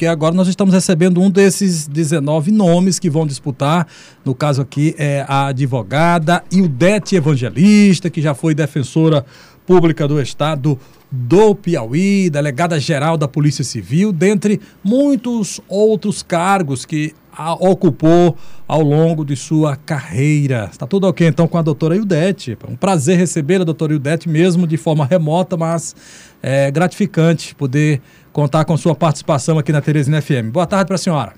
que 0.00 0.06
agora 0.06 0.32
nós 0.32 0.46
estamos 0.46 0.72
recebendo 0.72 1.20
um 1.20 1.28
desses 1.28 1.88
19 1.88 2.52
nomes 2.52 3.00
que 3.00 3.10
vão 3.10 3.26
disputar. 3.26 3.84
No 4.24 4.32
caso 4.32 4.62
aqui 4.62 4.94
é 4.96 5.24
a 5.26 5.46
advogada 5.46 6.44
Ildete 6.52 7.16
Evangelista, 7.16 8.08
que 8.08 8.22
já 8.22 8.32
foi 8.32 8.54
defensora 8.54 9.26
pública 9.66 10.06
do 10.06 10.22
Estado 10.22 10.78
do 11.10 11.52
Piauí, 11.52 12.30
delegada 12.30 12.78
geral 12.78 13.16
da 13.16 13.26
Polícia 13.26 13.64
Civil, 13.64 14.12
dentre 14.12 14.60
muitos 14.84 15.60
outros 15.66 16.22
cargos 16.22 16.84
que 16.84 17.12
ocupou 17.58 18.36
ao 18.68 18.82
longo 18.82 19.24
de 19.24 19.34
sua 19.34 19.74
carreira. 19.74 20.68
Está 20.70 20.86
tudo 20.86 21.08
ok 21.08 21.26
então 21.26 21.48
com 21.48 21.58
a 21.58 21.62
doutora 21.62 21.96
Ildete. 21.96 22.56
É 22.62 22.70
um 22.70 22.76
prazer 22.76 23.18
receber 23.18 23.62
a 23.62 23.64
doutora 23.64 23.92
Ildete, 23.92 24.28
mesmo 24.28 24.64
de 24.64 24.76
forma 24.76 25.04
remota, 25.04 25.56
mas 25.56 25.96
é 26.40 26.70
gratificante 26.70 27.52
poder 27.52 28.00
contar 28.38 28.64
com 28.64 28.76
sua 28.76 28.94
participação 28.94 29.58
aqui 29.58 29.72
na 29.72 29.80
Teresina 29.80 30.22
FM. 30.22 30.52
Boa 30.52 30.64
tarde 30.64 30.86
para 30.86 30.94
a 30.94 30.98
senhora. 30.98 31.32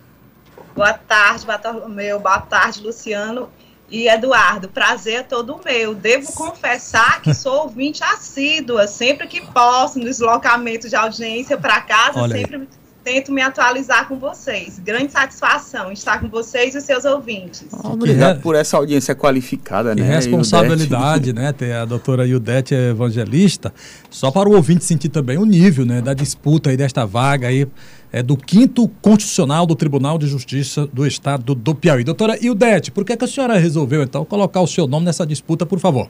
Boa 0.76 0.92
tarde, 0.92 1.46
Bartolomeu. 1.46 2.20
Boa 2.20 2.40
tarde, 2.40 2.82
Luciano 2.82 3.48
e 3.90 4.06
Eduardo. 4.06 4.68
Prazer 4.68 5.20
é 5.20 5.22
todo 5.22 5.58
meu. 5.64 5.94
Devo 5.94 6.30
confessar 6.34 7.22
que 7.22 7.32
sou 7.32 7.62
ouvinte 7.62 8.04
assídua, 8.04 8.86
sempre 8.86 9.26
que 9.26 9.40
posso, 9.40 9.98
no 9.98 10.04
deslocamento 10.04 10.90
de 10.90 10.94
audiência 10.94 11.56
para 11.56 11.80
casa, 11.80 12.20
Olha 12.20 12.36
sempre 12.36 12.56
aí. 12.56 12.68
Tento 13.10 13.32
me 13.32 13.42
atualizar 13.42 14.06
com 14.06 14.16
vocês. 14.16 14.78
Grande 14.78 15.10
satisfação 15.10 15.90
estar 15.90 16.20
com 16.20 16.28
vocês 16.28 16.76
e 16.76 16.78
os 16.78 16.84
seus 16.84 17.04
ouvintes. 17.04 17.66
Obrigado 17.82 18.40
por 18.40 18.54
essa 18.54 18.76
audiência 18.76 19.16
qualificada, 19.16 19.96
né? 19.96 20.02
responsabilidade, 20.02 21.32
né? 21.32 21.52
Ter 21.52 21.72
a 21.72 21.84
doutora 21.84 22.24
Iudete 22.24 22.72
Evangelista. 22.72 23.74
Só 24.08 24.30
para 24.30 24.48
o 24.48 24.54
ouvinte 24.54 24.84
sentir 24.84 25.08
também 25.08 25.36
o 25.38 25.44
nível, 25.44 25.84
né? 25.84 26.00
Da 26.00 26.14
disputa 26.14 26.70
aí 26.70 26.76
desta 26.76 27.04
vaga 27.04 27.48
aí 27.48 27.66
é, 28.12 28.22
do 28.22 28.36
quinto 28.36 28.86
constitucional 29.02 29.66
do 29.66 29.74
Tribunal 29.74 30.16
de 30.16 30.28
Justiça 30.28 30.86
do 30.86 31.04
Estado 31.04 31.52
do 31.52 31.74
Piauí. 31.74 32.04
Doutora 32.04 32.38
Ildete, 32.40 32.92
por 32.92 33.04
que, 33.04 33.16
que 33.16 33.24
a 33.24 33.28
senhora 33.28 33.58
resolveu, 33.58 34.04
então, 34.04 34.24
colocar 34.24 34.60
o 34.60 34.68
seu 34.68 34.86
nome 34.86 35.06
nessa 35.06 35.26
disputa, 35.26 35.66
por 35.66 35.80
favor? 35.80 36.08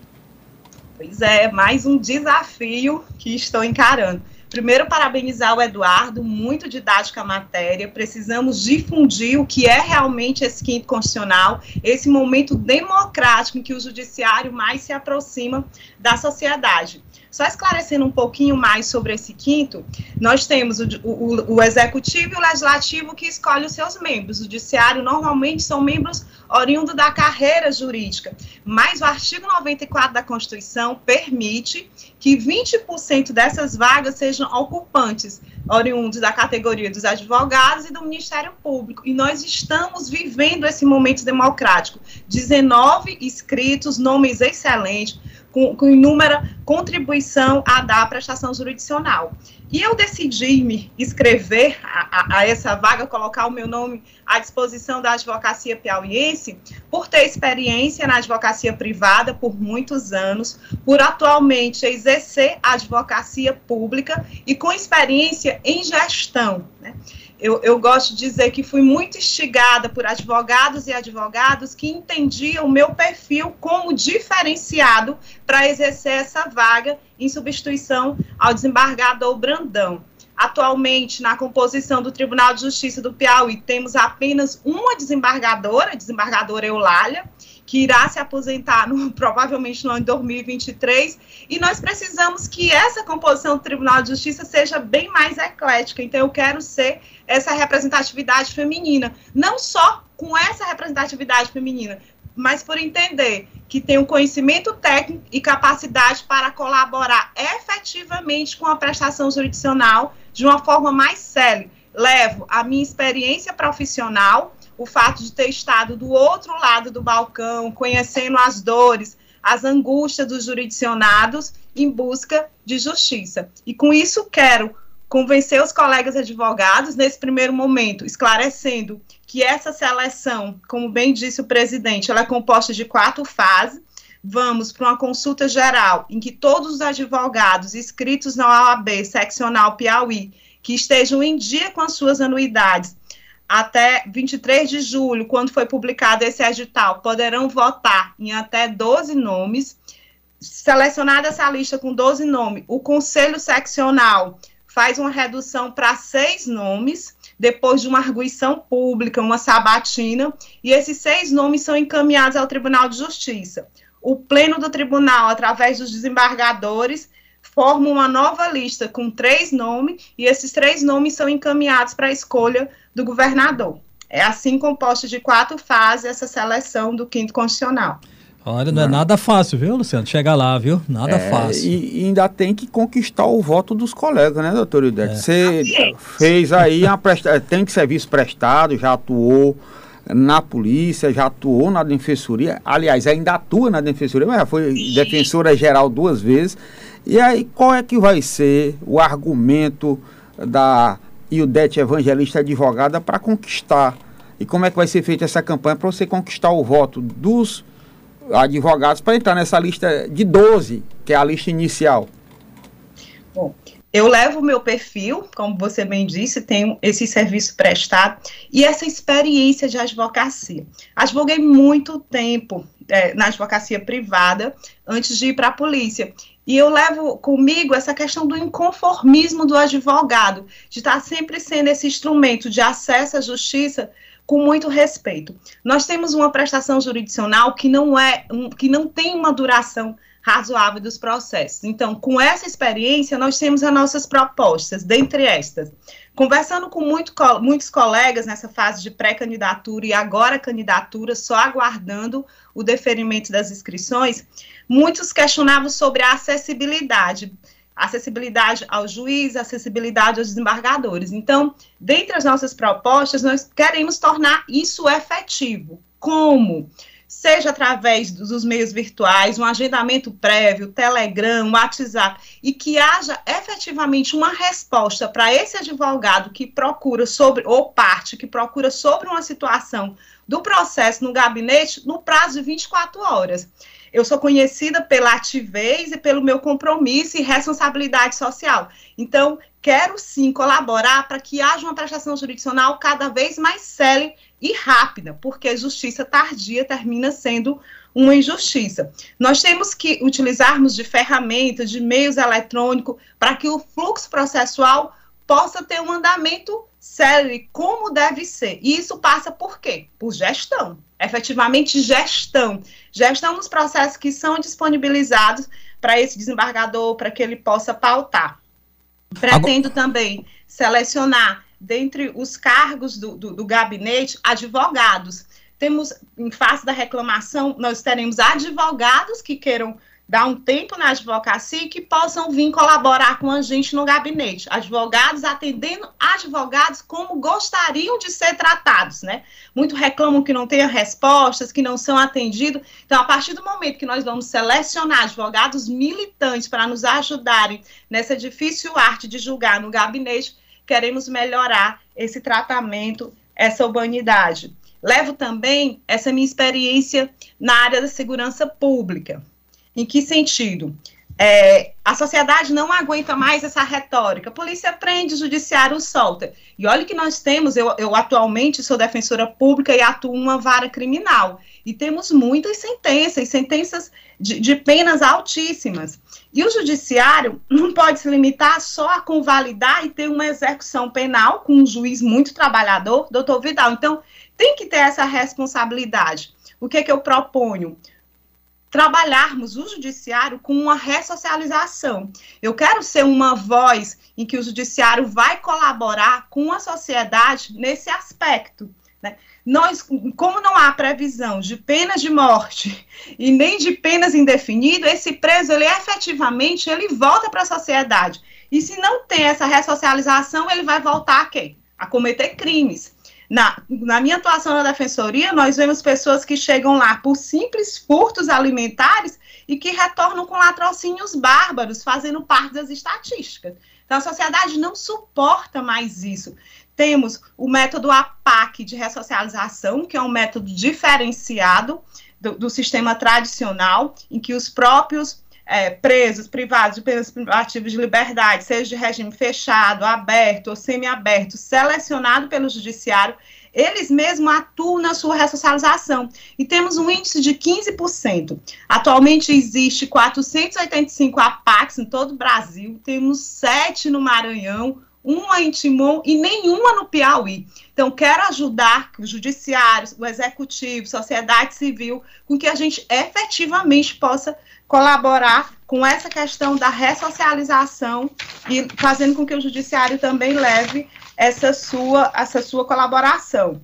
Pois 0.99 1.23
é, 1.23 1.51
mais 1.51 1.87
um 1.87 1.97
desafio 1.97 3.03
que 3.19 3.35
estou 3.35 3.65
encarando. 3.65 4.21
Primeiro, 4.51 4.87
parabenizar 4.87 5.57
o 5.57 5.63
Eduardo, 5.63 6.25
muito 6.25 6.69
didática 6.69 7.21
a 7.21 7.25
matéria. 7.25 7.87
Precisamos 7.87 8.61
difundir 8.65 9.41
o 9.41 9.47
que 9.47 9.67
é 9.67 9.81
realmente 9.81 10.45
esse 10.45 10.65
quinto 10.65 10.89
constitucional, 10.89 11.63
esse 11.85 12.09
momento 12.09 12.57
democrático 12.57 13.59
em 13.59 13.63
que 13.63 13.73
o 13.73 13.81
judiciário 13.81 14.53
mais 14.53 14.81
se 14.81 14.93
aproxima 14.93 15.65
da 16.01 16.17
sociedade. 16.17 17.01
Só 17.31 17.45
esclarecendo 17.45 18.05
um 18.05 18.11
pouquinho 18.11 18.57
mais 18.57 18.87
sobre 18.87 19.15
esse 19.15 19.33
quinto, 19.33 19.85
nós 20.21 20.47
temos 20.47 20.81
o, 20.81 20.87
o, 21.05 21.55
o 21.55 21.63
executivo 21.63 22.35
e 22.35 22.37
o 22.37 22.41
legislativo 22.41 23.15
que 23.15 23.27
escolhem 23.27 23.67
os 23.67 23.73
seus 23.73 24.01
membros. 24.01 24.41
O 24.41 24.43
judiciário 24.43 25.03
normalmente 25.03 25.63
são 25.63 25.81
membros 25.81 26.27
oriundos 26.49 26.95
da 26.95 27.13
carreira 27.13 27.71
jurídica, 27.71 28.37
mas 28.65 29.01
o 29.01 29.05
artigo 29.05 29.47
94 29.47 30.13
da 30.13 30.23
Constituição 30.23 30.97
permite 31.07 31.89
que 32.19 32.37
20% 32.37 33.33
dessas 33.33 33.77
vagas 33.77 34.17
sejam 34.17 34.51
ocupantes 34.53 35.41
oriundos 35.69 36.21
da 36.21 36.33
categoria 36.33 36.91
dos 36.91 37.05
advogados 37.05 37.87
e 37.87 37.93
do 37.93 38.03
Ministério 38.03 38.53
Público. 38.63 39.03
E 39.05 39.15
nós 39.15 39.45
estamos 39.45 40.11
vivendo 40.11 40.67
esse 40.67 40.85
momento 40.85 41.25
democrático. 41.25 42.01
19 42.29 43.19
inscritos, 43.21 43.97
nomes 43.97 44.41
excelentes, 44.41 45.21
com, 45.53 45.75
com 45.75 45.89
inúmera 45.89 46.49
contribuição 46.65 47.63
a 47.67 47.83
dar 47.83 48.03
à 48.03 48.07
prestação 48.07 48.55
jurisdicional. 48.55 49.33
E 49.73 49.81
eu 49.81 49.95
decidi 49.95 50.65
me 50.65 50.93
inscrever 50.99 51.79
a, 51.85 52.37
a, 52.37 52.39
a, 52.39 52.47
essa 52.47 52.75
vaga, 52.75 53.07
colocar 53.07 53.47
o 53.47 53.51
meu 53.51 53.69
nome 53.69 54.03
à 54.27 54.41
disposição 54.41 55.01
da 55.01 55.13
advocacia 55.13 55.77
piauiense, 55.77 56.59
por 56.91 57.07
ter 57.07 57.25
experiência 57.25 58.07
na 58.07 58.17
advocacia 58.17 58.73
privada 58.73 59.33
por 59.33 59.55
muitos 59.55 60.13
anos, 60.13 60.59
por 60.85 61.01
atualmente 61.01 61.87
exercer 61.87 62.59
a 62.63 62.73
advocacia 62.73 63.53
pública 63.53 64.27
e 64.45 64.57
com 64.57 64.73
experiência 64.73 65.61
em 65.65 65.85
gestão. 65.85 66.65
Né? 66.81 66.95
Eu, 67.41 67.61
eu, 67.63 67.79
gosto 67.79 68.11
de 68.11 68.17
dizer 68.17 68.51
que 68.51 68.63
fui 68.63 68.83
muito 68.83 69.17
instigada 69.17 69.89
por 69.89 70.05
advogados 70.07 70.87
e 70.87 70.93
advogados 70.93 71.75
que 71.75 71.89
entendiam 71.89 72.67
o 72.67 72.71
meu 72.71 72.95
perfil 72.95 73.55
como 73.61 73.93
diferenciado 73.93 75.19
para 75.47 75.69
exercer 75.69 76.13
essa 76.13 76.49
vaga 76.49 76.99
em 77.19 77.29
substituição 77.29 78.19
ao 78.39 78.53
desembargador 78.53 79.37
Brandão. 79.37 80.05
Atualmente, 80.37 81.23
na 81.23 81.37
composição 81.37 82.03
do 82.03 82.11
Tribunal 82.11 82.55
de 82.55 82.63
Justiça 82.63 83.03
do 83.03 83.13
Piauí, 83.13 83.61
temos 83.61 83.95
apenas 83.95 84.61
uma 84.65 84.97
desembargadora, 84.97 85.93
a 85.93 85.95
desembargadora 85.95 86.67
Eulália, 86.67 87.25
que 87.71 87.85
irá 87.85 88.09
se 88.09 88.19
aposentar 88.19 88.89
no, 88.89 89.13
provavelmente 89.15 89.85
no 89.85 89.93
ano 89.93 90.01
de 90.01 90.07
2023, 90.07 91.17
e 91.49 91.61
nós 91.61 91.79
precisamos 91.79 92.49
que 92.49 92.73
essa 92.73 93.05
composição 93.05 93.57
do 93.57 93.63
Tribunal 93.63 94.03
de 94.03 94.09
Justiça 94.09 94.45
seja 94.45 94.81
bem 94.81 95.09
mais 95.09 95.39
eclética. 95.39 96.03
Então, 96.03 96.19
eu 96.19 96.29
quero 96.29 96.61
ser 96.61 97.01
essa 97.29 97.53
representatividade 97.53 98.53
feminina, 98.53 99.15
não 99.33 99.57
só 99.57 100.03
com 100.17 100.37
essa 100.37 100.65
representatividade 100.65 101.53
feminina, 101.53 102.01
mas 102.35 102.61
por 102.61 102.77
entender 102.77 103.47
que 103.69 103.81
tem 103.81 103.99
um 103.99 104.05
conhecimento 104.05 104.73
técnico 104.73 105.23
e 105.31 105.41
capacidade 105.41 106.25
para 106.25 106.51
colaborar 106.51 107.33
efetivamente 107.37 108.57
com 108.57 108.67
a 108.67 108.75
prestação 108.75 109.31
jurisdicional 109.31 110.13
de 110.33 110.45
uma 110.45 110.59
forma 110.59 110.91
mais 110.91 111.21
célere. 111.21 111.71
Levo 111.95 112.47
a 112.49 112.65
minha 112.65 112.83
experiência 112.83 113.53
profissional, 113.53 114.57
o 114.81 114.87
fato 114.87 115.23
de 115.23 115.31
ter 115.31 115.47
estado 115.47 115.95
do 115.95 116.09
outro 116.09 116.59
lado 116.59 116.91
do 116.91 117.03
balcão, 117.03 117.71
conhecendo 117.71 118.39
as 118.39 118.63
dores, 118.63 119.15
as 119.43 119.63
angústias 119.63 120.27
dos 120.27 120.47
jurisdicionados 120.47 121.53
em 121.77 121.91
busca 121.91 122.49
de 122.65 122.79
justiça. 122.79 123.51
E 123.67 123.75
com 123.75 123.93
isso 123.93 124.25
quero 124.33 124.75
convencer 125.07 125.63
os 125.63 125.71
colegas 125.71 126.17
advogados 126.17 126.97
nesse 126.97 127.19
primeiro 127.19 127.53
momento, 127.53 128.07
esclarecendo 128.07 129.03
que 129.27 129.43
essa 129.43 129.71
seleção, 129.71 130.59
como 130.67 130.89
bem 130.89 131.13
disse 131.13 131.43
o 131.43 131.47
presidente, 131.47 132.11
ela 132.11 132.21
é 132.21 132.27
composta 132.27 132.73
de 132.73 132.87
quatro 132.87 133.23
fases. 133.23 133.83
Vamos 134.25 134.73
para 134.73 134.89
uma 134.89 134.97
consulta 134.97 135.47
geral 135.47 136.07
em 136.09 136.19
que 136.19 136.33
todos 136.33 136.73
os 136.73 136.81
advogados 136.81 137.75
inscritos 137.75 138.35
na 138.35 138.49
OAB 138.49 139.05
seccional 139.05 139.77
Piauí 139.77 140.33
que 140.63 140.75
estejam 140.75 141.23
em 141.23 141.37
dia 141.37 141.71
com 141.71 141.83
as 141.83 141.93
suas 141.93 142.21
anuidades 142.21 142.97
até 143.51 144.05
23 144.07 144.71
de 144.71 144.81
julho, 144.81 145.27
quando 145.27 145.51
foi 145.51 145.67
publicado 145.67 146.23
esse 146.23 146.41
edital, 146.41 147.01
poderão 147.01 147.49
votar 147.49 148.15
em 148.17 148.33
até 148.33 148.69
12 148.69 149.17
nomes. 149.17 149.77
Selecionada 150.41 151.27
essa 151.27 151.51
lista 151.51 151.77
com 151.77 151.93
12 151.93 152.25
nomes, 152.27 152.63
o 152.69 152.79
Conselho 152.79 153.41
Seccional 153.41 154.39
faz 154.69 155.01
uma 155.01 155.11
redução 155.11 155.73
para 155.73 155.97
seis 155.97 156.47
nomes, 156.47 157.17
depois 157.37 157.83
de 157.83 157.89
uma 157.89 157.99
arguição 157.99 158.57
pública, 158.57 159.21
uma 159.21 159.37
sabatina, 159.37 160.33
e 160.63 160.71
esses 160.71 160.99
seis 160.99 161.33
nomes 161.33 161.63
são 161.63 161.77
encaminhados 161.77 162.37
ao 162.37 162.47
Tribunal 162.47 162.89
de 162.89 162.99
Justiça. 162.99 163.67
O 164.01 164.15
Pleno 164.15 164.61
do 164.61 164.71
Tribunal, 164.71 165.29
através 165.29 165.79
dos 165.79 165.91
desembargadores, 165.91 167.11
forma 167.43 167.89
uma 167.89 168.07
nova 168.07 168.47
lista 168.47 168.87
com 168.87 169.11
três 169.11 169.51
nomes, 169.51 170.13
e 170.17 170.25
esses 170.25 170.53
três 170.53 170.85
nomes 170.85 171.15
são 171.15 171.29
encaminhados 171.29 171.95
para 171.95 172.07
a 172.07 172.13
escolha 172.13 172.71
do 172.95 173.05
governador. 173.05 173.79
É 174.09 174.23
assim 174.23 174.59
composta 174.59 175.07
de 175.07 175.21
quatro 175.21 175.57
fases 175.57 176.07
essa 176.07 176.27
seleção 176.27 176.95
do 176.95 177.07
quinto 177.07 177.33
constitucional. 177.33 178.01
Olha, 178.45 178.73
não 178.73 178.83
é 178.83 178.89
nada 178.89 179.17
fácil, 179.17 179.59
viu, 179.59 179.77
Luciano? 179.77 180.07
Chegar 180.07 180.35
lá, 180.35 180.59
viu? 180.59 180.81
Nada 180.89 181.17
é, 181.17 181.31
fácil. 181.31 181.71
E, 181.71 182.01
e, 182.01 182.05
ainda 182.07 182.29
tem 182.29 182.55
que 182.55 182.67
conquistar 182.67 183.27
o 183.27 183.41
voto 183.43 183.75
dos 183.75 183.93
colegas, 183.93 184.43
né, 184.43 184.51
doutor 184.51 184.85
Idete? 184.85 185.13
É. 185.13 185.17
Você 185.17 185.63
é. 185.77 185.93
fez 185.99 186.53
aí, 186.53 186.85
uma 186.85 186.97
presta... 186.97 187.39
tem 187.39 187.65
que 187.65 187.71
serviço 187.71 188.09
prestado, 188.09 188.79
já 188.79 188.95
atuou 188.95 189.57
na 190.09 190.41
polícia, 190.41 191.13
já 191.13 191.27
atuou 191.27 191.71
na 191.71 191.83
defensoria, 191.83 192.61
aliás, 192.65 193.07
ainda 193.07 193.35
atua 193.35 193.71
na 193.71 193.81
defensoria, 193.81 194.27
mas 194.27 194.39
já 194.39 194.47
foi 194.47 194.75
defensora 194.95 195.55
geral 195.55 195.89
duas 195.91 196.21
vezes. 196.23 196.57
E 197.07 197.21
aí, 197.21 197.45
qual 197.55 197.75
é 197.75 197.83
que 197.83 197.99
vai 197.99 198.23
ser 198.23 198.77
o 198.87 198.99
argumento 198.99 199.99
da 200.39 200.99
Ildete 201.31 201.81
Evangelista 201.81 202.41
Advogada 202.41 203.01
para 203.01 203.19
conquistar? 203.19 203.97
E 204.39 204.47
como 204.47 204.65
é 204.65 204.71
que 204.71 204.77
vai 204.77 204.87
ser 204.87 205.03
feita 205.03 205.25
essa 205.25 205.43
campanha 205.43 205.77
para 205.77 205.91
você 205.91 206.07
conquistar 206.07 206.51
o 206.51 206.65
voto 206.65 207.01
dos 207.01 207.65
advogados 208.33 209.01
para 209.01 209.17
entrar 209.17 209.35
nessa 209.35 209.59
lista 209.59 210.09
de 210.09 210.25
12, 210.25 210.83
que 211.05 211.13
é 211.13 211.17
a 211.17 211.25
lista 211.25 211.51
inicial? 211.51 212.09
Bom, 213.35 213.55
eu 213.93 214.07
levo 214.07 214.39
o 214.39 214.43
meu 214.43 214.61
perfil, 214.61 215.29
como 215.35 215.59
você 215.59 215.85
bem 215.85 216.07
disse, 216.07 216.41
tenho 216.41 216.79
esse 216.81 217.07
serviço 217.09 217.57
prestado 217.57 218.21
e 218.53 218.65
essa 218.65 218.87
experiência 218.87 219.69
de 219.69 219.77
advocacia. 219.77 220.65
Advoguei 220.95 221.39
muito 221.39 221.99
tempo 221.99 222.65
é, 222.89 223.15
na 223.15 223.27
advocacia 223.27 223.81
privada 223.81 224.55
antes 224.87 225.19
de 225.19 225.27
ir 225.27 225.35
para 225.35 225.49
a 225.49 225.53
polícia. 225.53 226.13
E 226.51 226.57
eu 226.57 226.69
levo 226.69 227.17
comigo 227.17 227.77
essa 227.77 227.95
questão 227.95 228.27
do 228.27 228.37
inconformismo 228.37 229.47
do 229.47 229.57
advogado, 229.57 230.49
de 230.69 230.81
estar 230.81 231.01
sempre 231.01 231.39
sendo 231.39 231.69
esse 231.69 231.87
instrumento 231.87 232.51
de 232.51 232.61
acesso 232.61 233.17
à 233.17 233.21
justiça 233.21 233.89
com 234.27 234.45
muito 234.45 234.67
respeito. 234.67 235.33
Nós 235.63 235.87
temos 235.87 236.13
uma 236.13 236.33
prestação 236.33 236.81
jurisdicional 236.81 237.55
que 237.55 237.69
não 237.69 237.97
é, 237.97 238.27
que 238.59 238.69
não 238.69 238.89
tem 238.89 239.15
uma 239.15 239.33
duração 239.33 239.97
razoável 240.21 240.81
dos 240.81 240.99
processos. 240.99 241.65
Então, 241.65 241.95
com 241.95 242.21
essa 242.21 242.47
experiência, 242.47 243.19
nós 243.19 243.39
temos 243.39 243.63
as 243.63 243.73
nossas 243.73 244.07
propostas, 244.07 244.83
dentre 244.83 245.25
estas. 245.25 245.73
Conversando 246.15 246.69
com 246.69 246.81
muito, 246.81 247.15
muitos 247.41 247.71
colegas 247.71 248.27
nessa 248.27 248.49
fase 248.49 248.83
de 248.83 248.91
pré-candidatura 248.91 249.87
e 249.87 249.93
agora 249.93 250.39
candidatura, 250.39 251.15
só 251.15 251.37
aguardando 251.37 252.27
o 252.55 252.63
deferimento 252.63 253.33
das 253.33 253.51
inscrições, 253.51 254.27
muitos 254.69 255.13
questionavam 255.13 255.71
sobre 255.71 256.03
a 256.03 256.13
acessibilidade 256.13 257.33
acessibilidade 257.81 258.67
ao 258.69 258.87
juiz, 258.87 259.37
acessibilidade 259.37 260.19
aos 260.19 260.29
desembargadores. 260.29 261.13
Então, 261.13 261.55
dentre 261.81 262.15
as 262.15 262.25
nossas 262.25 262.53
propostas, 262.53 263.23
nós 263.23 263.49
queremos 263.57 263.99
tornar 263.99 264.45
isso 264.47 264.87
efetivo. 264.87 265.83
Como? 265.99 266.69
Seja 267.11 267.51
através 267.51 268.13
dos 268.13 268.45
meios 268.45 268.73
virtuais, 268.73 269.37
um 269.37 269.45
agendamento 269.45 270.13
prévio, 270.13 270.69
Telegram, 270.69 271.51
WhatsApp, 271.51 272.21
e 272.41 272.53
que 272.53 272.79
haja 272.79 273.19
efetivamente 273.27 274.15
uma 274.15 274.29
resposta 274.29 275.09
para 275.09 275.35
esse 275.35 275.57
advogado 275.57 276.31
que 276.31 276.47
procura 276.47 277.05
sobre, 277.07 277.43
ou 277.45 277.73
parte 277.73 278.17
que 278.17 278.29
procura 278.29 278.71
sobre 278.71 279.09
uma 279.09 279.23
situação 279.23 279.97
do 280.29 280.41
processo 280.41 281.03
no 281.03 281.13
gabinete 281.13 281.85
no 281.85 282.01
prazo 282.01 282.39
de 282.39 282.47
24 282.47 283.01
horas. 283.01 283.49
Eu 283.93 284.05
sou 284.05 284.19
conhecida 284.19 284.81
pela 284.81 285.15
ativez 285.15 285.93
e 285.93 285.97
pelo 285.97 286.23
meu 286.23 286.39
compromisso 286.39 287.17
e 287.17 287.23
responsabilidade 287.23 288.17
social. 288.17 288.69
Então, 288.97 289.39
quero 289.61 289.99
sim 289.99 290.33
colaborar 290.33 291.07
para 291.09 291.21
que 291.21 291.41
haja 291.41 291.67
uma 291.67 291.75
prestação 291.75 292.17
jurisdicional 292.17 292.79
cada 292.79 293.09
vez 293.09 293.37
mais 293.37 293.63
célere 293.63 294.15
e 294.41 294.53
rápida, 294.53 295.19
porque 295.21 295.57
justiça 295.57 296.05
tardia 296.05 296.65
termina 296.65 297.11
sendo 297.11 297.61
uma 297.95 298.15
injustiça. 298.15 298.93
Nós 299.19 299.43
temos 299.43 299.75
que 299.75 299.99
utilizarmos 300.03 300.75
de 300.75 300.85
ferramentas, 300.85 301.71
de 301.71 301.81
meios 301.81 302.17
eletrônicos, 302.17 302.97
para 303.19 303.37
que 303.37 303.49
o 303.49 303.59
fluxo 303.59 304.09
processual 304.09 304.97
possa 305.27 305.63
ter 305.63 305.81
um 305.81 305.93
andamento 305.93 306.65
sério 306.79 307.47
como 307.53 307.91
deve 307.91 308.25
ser. 308.25 308.59
E 308.63 308.77
isso 308.77 308.99
passa 308.99 309.31
por 309.31 309.61
quê? 309.61 309.87
Por 309.99 310.13
gestão. 310.13 310.79
Efetivamente, 311.01 311.81
gestão. 311.81 312.63
Gestão 312.93 313.35
dos 313.35 313.49
processos 313.49 313.97
que 313.97 314.13
são 314.13 314.39
disponibilizados 314.39 315.49
para 315.81 315.99
esse 315.99 316.19
desembargador, 316.19 316.95
para 316.95 317.11
que 317.11 317.23
ele 317.23 317.37
possa 317.37 317.73
pautar. 317.73 318.39
Pretendo 319.19 319.69
Agora... 319.69 319.83
também 319.83 320.27
selecionar 320.47 321.45
dentre 321.59 322.13
os 322.15 322.37
cargos 322.37 322.99
do, 322.99 323.17
do, 323.17 323.35
do 323.35 323.45
gabinete, 323.45 324.19
advogados. 324.23 325.27
Temos, 325.59 325.93
em 326.17 326.31
face 326.31 326.65
da 326.65 326.73
reclamação, 326.73 327.55
nós 327.59 327.83
teremos 327.83 328.19
advogados 328.19 329.21
que 329.23 329.37
queiram 329.37 329.79
dar 330.11 330.27
um 330.27 330.35
tempo 330.35 330.77
na 330.77 330.89
advocacia 330.89 331.63
e 331.63 331.69
que 331.69 331.81
possam 331.81 332.33
vir 332.33 332.51
colaborar 332.51 333.21
com 333.21 333.31
a 333.31 333.41
gente 333.41 333.77
no 333.77 333.85
gabinete. 333.85 334.49
Advogados 334.51 335.23
atendendo 335.23 335.89
advogados 336.01 336.83
como 336.83 337.21
gostariam 337.21 337.97
de 337.97 338.11
ser 338.11 338.35
tratados, 338.35 339.03
né? 339.03 339.23
Muito 339.55 339.77
reclamam 339.77 340.25
que 340.25 340.33
não 340.33 340.49
tenha 340.49 340.67
respostas, 340.67 341.53
que 341.53 341.63
não 341.63 341.77
são 341.77 341.97
atendidos. 341.97 342.61
Então, 342.85 343.01
a 343.01 343.05
partir 343.05 343.35
do 343.35 343.45
momento 343.45 343.79
que 343.79 343.87
nós 343.87 344.03
vamos 344.03 344.27
selecionar 344.27 345.05
advogados 345.05 345.69
militantes 345.69 346.49
para 346.49 346.67
nos 346.67 346.83
ajudarem 346.83 347.63
nessa 347.89 348.17
difícil 348.17 348.77
arte 348.77 349.07
de 349.07 349.17
julgar 349.17 349.61
no 349.61 349.71
gabinete, 349.71 350.37
queremos 350.67 351.09
melhorar 351.09 351.83
esse 351.95 352.21
tratamento, 352.21 353.15
essa 353.37 353.65
urbanidade. 353.65 354.57
Levo 354.83 355.13
também 355.13 355.81
essa 355.87 356.13
minha 356.13 356.27
experiência 356.27 357.15
na 357.39 357.55
área 357.55 357.81
da 357.81 357.87
segurança 357.87 358.45
pública. 358.45 359.23
Em 359.77 359.85
que 359.85 360.03
sentido? 360.03 360.77
É, 361.23 361.73
a 361.85 361.95
sociedade 361.95 362.51
não 362.51 362.73
aguenta 362.73 363.15
mais 363.15 363.45
essa 363.45 363.63
retórica. 363.63 364.31
Polícia 364.31 364.73
prende, 364.73 365.17
judiciário 365.17 365.79
solta. 365.79 366.33
E 366.59 366.67
olha 366.67 366.87
que 366.87 366.95
nós 366.95 367.21
temos, 367.21 367.59
eu, 367.59 367.75
eu 367.77 367.95
atualmente 367.95 368.63
sou 368.63 368.79
defensora 368.79 369.27
pública 369.27 369.77
e 369.77 369.83
atuo 369.83 370.15
uma 370.15 370.39
vara 370.39 370.71
criminal. 370.71 371.39
E 371.65 371.75
temos 371.75 372.11
muitas 372.11 372.57
sentenças, 372.57 373.29
sentenças 373.29 373.93
de, 374.19 374.41
de 374.41 374.57
penas 374.57 375.03
altíssimas. 375.03 376.01
E 376.33 376.43
o 376.43 376.51
judiciário 376.51 377.39
não 377.51 377.75
pode 377.75 378.01
se 378.01 378.09
limitar 378.09 378.59
só 378.63 378.89
a 378.89 379.01
convalidar 379.03 379.85
e 379.85 379.91
ter 379.91 380.09
uma 380.09 380.27
execução 380.27 380.89
penal 380.89 381.41
com 381.41 381.53
um 381.53 381.67
juiz 381.67 382.01
muito 382.01 382.33
trabalhador, 382.33 383.09
doutor 383.11 383.43
Vidal. 383.43 383.73
Então, 383.73 384.01
tem 384.39 384.57
que 384.57 384.65
ter 384.65 384.79
essa 384.79 385.05
responsabilidade. 385.05 386.33
O 386.59 386.67
que, 386.67 386.79
é 386.79 386.83
que 386.83 386.91
eu 386.91 387.01
proponho? 387.01 387.77
Trabalharmos 388.71 389.57
o 389.57 389.69
judiciário 389.69 390.39
com 390.39 390.55
uma 390.55 390.77
ressocialização. 390.77 392.13
Eu 392.41 392.55
quero 392.55 392.83
ser 392.83 393.05
uma 393.05 393.35
voz 393.35 393.99
em 394.17 394.25
que 394.25 394.39
o 394.39 394.43
judiciário 394.43 395.07
vai 395.07 395.39
colaborar 395.39 396.29
com 396.31 396.53
a 396.53 396.61
sociedade 396.61 397.53
nesse 397.55 397.91
aspecto. 397.91 398.73
Né? 399.03 399.17
Nós, 399.45 399.83
como 400.17 400.41
não 400.41 400.57
há 400.57 400.71
previsão 400.73 401.41
de 401.41 401.57
penas 401.57 402.01
de 402.01 402.11
morte 402.11 402.87
e 403.19 403.33
nem 403.33 403.59
de 403.59 403.73
penas 403.73 404.15
indefinidas, 404.15 404.93
esse 404.93 405.15
preso, 405.15 405.53
ele 405.53 405.65
efetivamente, 405.65 406.71
ele 406.71 406.89
volta 406.89 407.29
para 407.29 407.43
a 407.43 407.47
sociedade. 407.47 408.21
E 408.53 408.61
se 408.61 408.79
não 408.81 409.05
tem 409.05 409.25
essa 409.25 409.47
ressocialização, 409.47 410.51
ele 410.51 410.63
vai 410.63 410.81
voltar 410.81 411.23
a 411.23 411.27
quê? 411.27 411.57
A 411.79 411.87
cometer 411.87 412.37
crimes. 412.37 412.95
Na, 413.31 413.63
na 413.69 414.01
minha 414.01 414.17
atuação 414.17 414.53
na 414.53 414.65
defensoria, 414.65 415.33
nós 415.33 415.57
vemos 415.57 415.81
pessoas 415.81 416.25
que 416.25 416.37
chegam 416.37 416.77
lá 416.77 416.97
por 416.97 417.15
simples 417.15 417.79
furtos 417.79 418.29
alimentares 418.29 419.21
e 419.47 419.57
que 419.57 419.71
retornam 419.71 420.27
com 420.27 420.35
latrocínios 420.35 421.15
bárbaros, 421.15 421.85
fazendo 421.85 422.23
parte 422.23 422.55
das 422.55 422.71
estatísticas. 422.71 423.55
Então, 423.87 423.99
a 423.99 424.01
sociedade 424.01 424.59
não 424.59 424.75
suporta 424.75 425.63
mais 425.63 426.03
isso. 426.03 426.35
Temos 426.75 427.21
o 427.37 427.49
método 427.49 427.89
APAC 427.89 428.65
de 428.65 428.75
ressocialização, 428.75 429.85
que 429.85 429.97
é 429.97 430.03
um 430.03 430.09
método 430.09 430.53
diferenciado 430.53 431.81
do, 432.21 432.33
do 432.33 432.51
sistema 432.51 432.97
tradicional, 432.97 433.95
em 434.11 434.19
que 434.19 434.35
os 434.35 434.49
próprios 434.49 435.23
é, 435.51 435.69
presos, 435.69 436.29
privados 436.29 436.77
de 436.77 436.83
penas 436.83 437.11
privativas 437.11 437.73
de 437.73 437.79
liberdade, 437.79 438.45
seja 438.45 438.71
de 438.71 438.77
regime 438.77 439.11
fechado, 439.11 439.85
aberto 439.85 440.47
ou 440.47 440.55
semiaberto, 440.55 441.37
selecionado 441.37 442.29
pelo 442.29 442.49
judiciário, 442.49 443.17
eles 443.53 443.91
mesmos 443.91 444.33
atuam 444.33 444.81
na 444.81 444.95
sua 444.95 445.17
ressocialização. 445.17 446.09
E 446.39 446.45
temos 446.45 446.79
um 446.79 446.89
índice 446.89 447.21
de 447.21 447.35
15%. 447.35 448.39
Atualmente 448.69 449.33
existe 449.33 449.89
485 449.89 451.19
APACs 451.19 451.79
em 451.81 451.85
todo 451.85 452.13
o 452.13 452.17
Brasil, 452.17 452.81
temos 452.85 453.19
sete 453.19 453.91
no 453.91 454.01
Maranhão, 454.01 454.81
uma 455.03 455.41
em 455.41 455.51
Timon 455.51 456.01
e 456.05 456.15
nenhuma 456.15 456.75
no 456.75 456.85
Piauí. 456.85 457.47
Então, 457.73 457.91
quero 457.91 458.23
ajudar 458.29 458.93
o 458.99 459.07
judiciário, 459.07 459.89
o 459.99 460.07
executivo, 460.07 460.87
sociedade 460.87 461.55
civil, 461.55 462.03
com 462.27 462.39
que 462.39 462.47
a 462.47 462.55
gente 462.55 462.87
efetivamente 462.89 463.97
possa 463.97 464.37
colaborar 464.71 465.51
com 465.67 465.85
essa 465.85 466.09
questão 466.09 466.55
da 466.55 466.69
ressocialização 466.69 468.09
e 468.49 468.69
fazendo 468.77 469.17
com 469.17 469.27
que 469.27 469.35
o 469.35 469.41
judiciário 469.41 469.99
também 469.99 470.33
leve 470.33 470.89
essa 471.17 471.53
sua, 471.53 472.13
essa 472.15 472.41
sua 472.41 472.65
colaboração. 472.65 473.61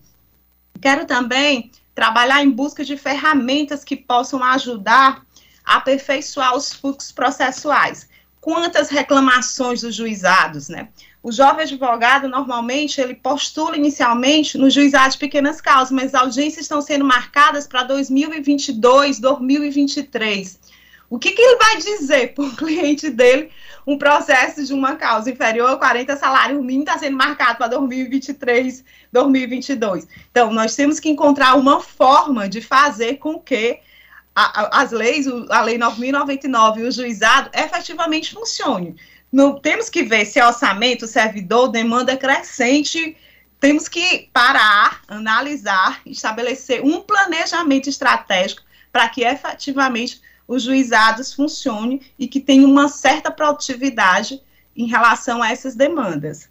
Quero 0.82 1.06
também 1.06 1.70
trabalhar 1.94 2.42
em 2.42 2.50
busca 2.50 2.84
de 2.84 2.96
ferramentas 2.96 3.84
que 3.84 3.94
possam 3.94 4.42
ajudar 4.42 5.24
a 5.64 5.76
aperfeiçoar 5.76 6.56
os 6.56 6.72
fluxos 6.72 7.12
processuais. 7.12 8.08
Quantas 8.40 8.88
reclamações 8.88 9.82
dos 9.82 9.94
juizados, 9.94 10.68
né? 10.68 10.88
O 11.22 11.30
jovem 11.30 11.62
advogado, 11.62 12.28
normalmente, 12.28 13.00
ele 13.00 13.14
postula 13.14 13.76
inicialmente 13.76 14.58
no 14.58 14.68
juizado 14.68 15.12
de 15.12 15.18
pequenas 15.18 15.60
causas, 15.60 15.92
mas 15.92 16.12
as 16.12 16.20
audiências 16.20 16.62
estão 16.62 16.80
sendo 16.80 17.04
marcadas 17.04 17.64
para 17.68 17.84
2022, 17.84 19.20
2023. 19.20 20.75
O 21.08 21.18
que, 21.18 21.32
que 21.32 21.40
ele 21.40 21.56
vai 21.56 21.76
dizer 21.76 22.34
para 22.34 22.44
o 22.44 22.54
cliente 22.56 23.10
dele? 23.10 23.50
Um 23.86 23.96
processo 23.96 24.64
de 24.64 24.72
uma 24.72 24.96
causa 24.96 25.30
inferior 25.30 25.70
a 25.70 25.76
40 25.76 26.16
salários 26.16 26.60
mínimos 26.60 26.88
está 26.88 26.98
sendo 26.98 27.16
marcado 27.16 27.58
para 27.58 27.68
2023, 27.68 28.84
2022. 29.12 30.08
Então, 30.30 30.52
nós 30.52 30.74
temos 30.74 30.98
que 30.98 31.08
encontrar 31.08 31.54
uma 31.54 31.80
forma 31.80 32.48
de 32.48 32.60
fazer 32.60 33.18
com 33.18 33.38
que 33.38 33.78
a, 34.34 34.62
a, 34.62 34.82
as 34.82 34.90
leis, 34.90 35.26
a 35.50 35.62
Lei 35.62 35.78
9.099 35.78 36.78
e 36.78 36.82
o 36.82 36.92
juizado 36.92 37.48
efetivamente 37.54 38.34
funcione. 38.34 38.96
Não, 39.32 39.58
temos 39.58 39.88
que 39.88 40.02
ver 40.02 40.24
se 40.24 40.40
orçamento, 40.42 41.06
servidor, 41.06 41.68
demanda 41.68 42.16
crescente. 42.16 43.16
Temos 43.60 43.88
que 43.88 44.28
parar, 44.32 45.00
analisar, 45.08 46.00
estabelecer 46.04 46.82
um 46.84 47.00
planejamento 47.00 47.88
estratégico 47.88 48.62
para 48.92 49.08
que 49.08 49.24
efetivamente 49.24 50.20
os 50.46 50.62
juizados 50.62 51.32
funcionem 51.32 52.00
e 52.18 52.28
que 52.28 52.40
tenham 52.40 52.70
uma 52.70 52.88
certa 52.88 53.30
produtividade 53.30 54.40
em 54.76 54.86
relação 54.86 55.42
a 55.42 55.50
essas 55.50 55.74
demandas. 55.74 56.48